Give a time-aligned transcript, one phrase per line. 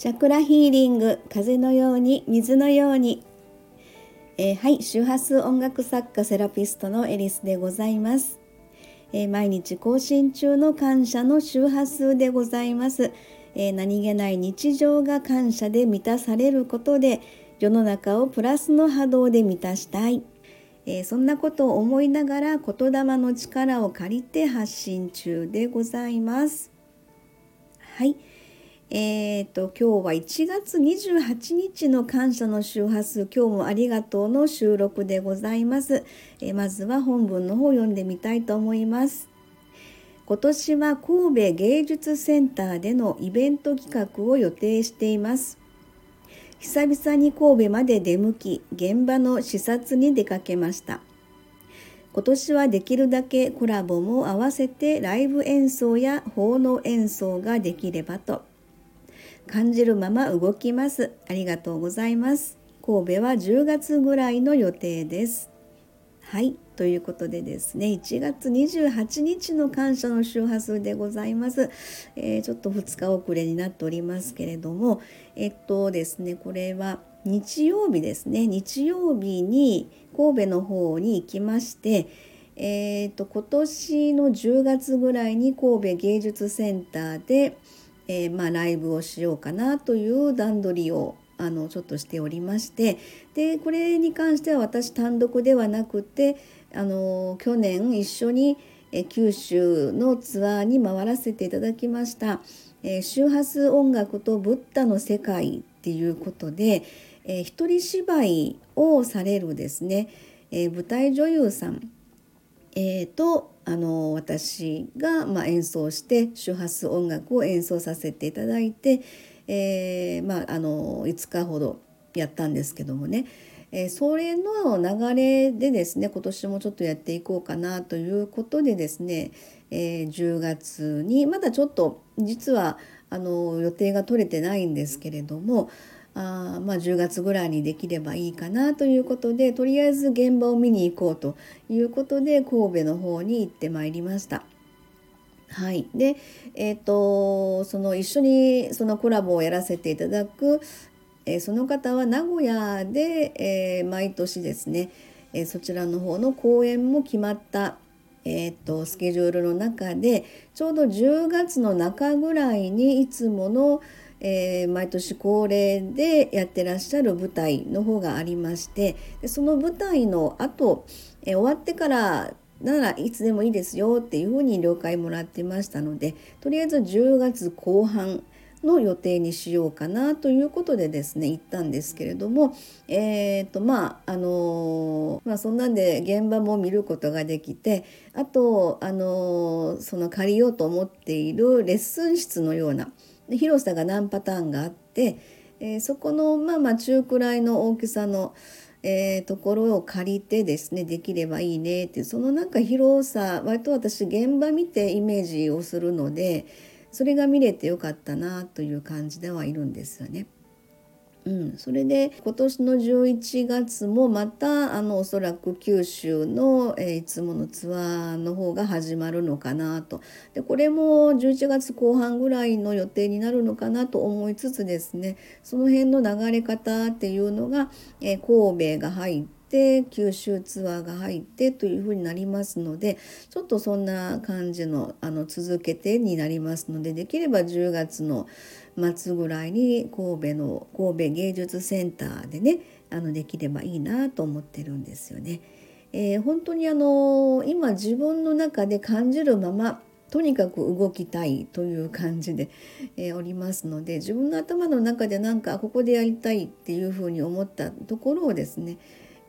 [0.00, 3.22] チャクラヒーリング風のように水のように、
[4.38, 8.40] えー、はい周波数音楽作家セラピストのエリスでございます、
[9.12, 13.12] えー、毎日更新中の感謝の周波数でございます、
[13.54, 17.20] えー、何気ない日常が感謝で満たされることで
[17.58, 20.22] 世の中をプラスの波動で満たしたい、
[20.86, 26.72] えそんなことを思いながら言霊の力を借りて発信中でございます。
[27.98, 28.16] はい。
[28.92, 33.28] えーと、今日は1月28日の感謝の周波数。
[33.32, 36.04] 今日もありがとうの収録でございます、
[36.40, 39.28] えー、まずは本文の方を読んでみたいと思います。
[40.26, 45.56] 今年は神戸芸術センターでのイベント企画を予定しています。
[46.58, 51.00] 久々に神戸まで出向き現場の視察に出かけました。
[52.12, 58.49] 今年はできるだけコラボも合わせてライブ演奏や奉納演奏ができればと。
[59.50, 61.10] 感じるまま動きます。
[61.28, 62.56] ありがとうございます。
[62.82, 65.50] 神戸は10月ぐらいの予定です。
[66.22, 66.54] はい。
[66.76, 71.68] ということでですね、1月28日の感謝の周波数でございます。
[72.14, 75.00] えー、ちょっと2日遅れになっておりますけれども、
[75.34, 82.06] えっとですね、これは日曜日ですね、日曜日に神戸の方に行きまして、
[82.54, 87.56] えーと、と今年の10月ぐらいに神戸芸術センターで、
[88.10, 92.98] えー、まあ、ライブをしようかなという段取りをあのちょっとしておりまして。
[93.34, 96.36] でこれに関しては私単独ではなくて
[96.74, 98.58] あの去年一緒に
[99.08, 102.40] 九州のツアーに回らせていただきました、
[102.82, 106.82] えー、周波数音楽とブッダの世界っていうことで、
[107.24, 110.08] えー、一人芝居をされるですね、
[110.50, 111.88] えー、舞台女優さん、
[112.76, 119.02] えー、とあの私が、まあ、演奏して周波数音楽を演奏させていただいて、
[119.46, 121.80] えー、まあ、あの5日ほど
[122.14, 123.26] やったんですけどもね、
[123.72, 129.30] えー、それの流れでですね今年もちょっとやっていこうかなということでですね、
[129.70, 132.78] えー、10月にまだちょっと実は
[133.10, 135.70] あの予定が取れてないんですけれども
[136.14, 141.36] あまあ、10月ぐらいにできればいいかなということでとりあえず現場を見に行こうと
[141.68, 144.42] いうことで神戸の方に行ってまいりました。
[145.52, 146.16] はい、で、
[146.54, 150.60] えーと、その一緒にそのコラボをやらせていただく、
[151.26, 153.32] えー、その方は名古屋で、
[153.80, 154.90] えー、毎年ですね、
[155.32, 157.78] えー、そちらの方の公演も決まった
[158.24, 163.80] えーと、スケジュールの中でちょうど10月の中ぐらいにいつもの、
[164.20, 170.86] えー、毎年恒例でやってらっしゃる舞台の方がありましてでその舞台の後、
[171.22, 178.22] えー、終わってからならいつでもいいですよっていうふうに了解もらってましたのでとりあえず10月後半
[178.62, 182.54] の予定にしようかなということでですね行ったんですけれども
[182.88, 192.90] えっ、ー、とまああのまあそんなんで現場も見ることができてあとあのその借りようと思っているレッスン室のような
[193.36, 195.18] 広さが何パターンがあって、
[195.60, 198.34] えー、そこのまあまあ中くらいの大きさの、
[198.82, 206.46] えー、ところを借りてですねできればいいねっていうそのなんか広さ割と私現場見てイメージをするので
[206.92, 210.26] それが見れてよかったなという感じではいるんですよね。
[211.24, 220.00] うん、それで今年の11月もまたあのおそらく九州の、えー、いつものツアーの方が始まるのかなと。
[220.32, 227.70] でこれも11月後半ぐらいの予定になるのかなと思いつつですねその辺の流れ方っていうのが、
[228.00, 232.96] えー、神戸が入ってて九州ツアーが入ってというふうになりますので
[233.28, 238.28] ちょっとそんな感じのあの続けてになりますのでできれば10月の
[238.96, 245.40] 末ぐらいに神戸の神戸芸術センターでねあのできればいいなと思ってるんですよね。
[245.92, 249.80] えー、本当にあの今自分の中で感じるまま
[250.10, 252.48] とにかく動きたいという感じで、
[252.96, 258.78] えー、おりますので自分の頭の中でなんかここでやりたいっていうふうに思ったところをですね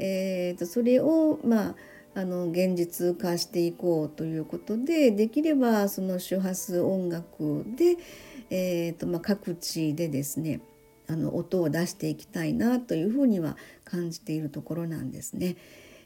[0.03, 1.75] えーと、それをまあ
[2.13, 7.97] あの現実化していこうということでできればその周波数音楽で、
[8.49, 10.59] えーとまあ、各地でですね
[11.07, 13.55] あの音を出していきたいなというふうには
[13.85, 15.55] 感じているところなんですね。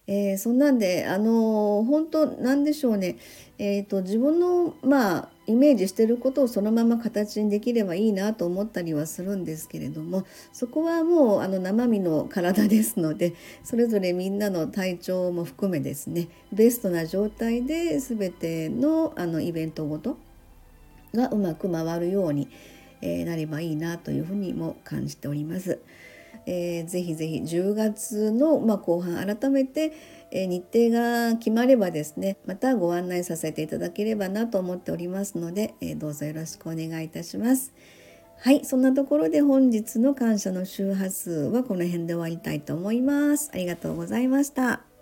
[0.07, 3.17] えー、そんなんであの本当なんでしょうね、
[3.57, 20.17] えーと、自分のまあイメージしてることをそのまま形にできればいいなと思ったりはするんですけれどもそこはもうあの生身の体ですのでそれぞれみんなの体調も含めですねベストな状態で全てのあのイベントごと
[21.15, 22.49] がうまく回るように、
[23.01, 25.79] え、なればいいなというふうにも感じております。
[26.45, 29.93] えー、ぜひぜひ10月の、まあ、後半改めて、
[30.31, 37.73] えー、日程が決まればですねまたご案内させていただければなと思っておりますので、えー、どうぞよろしくお願いいたします。
[38.37, 43.49] はい、そんなところで本日の感謝の周波数はこの辺で終わりたいと思います。
[43.53, 44.94] ありがとうございました。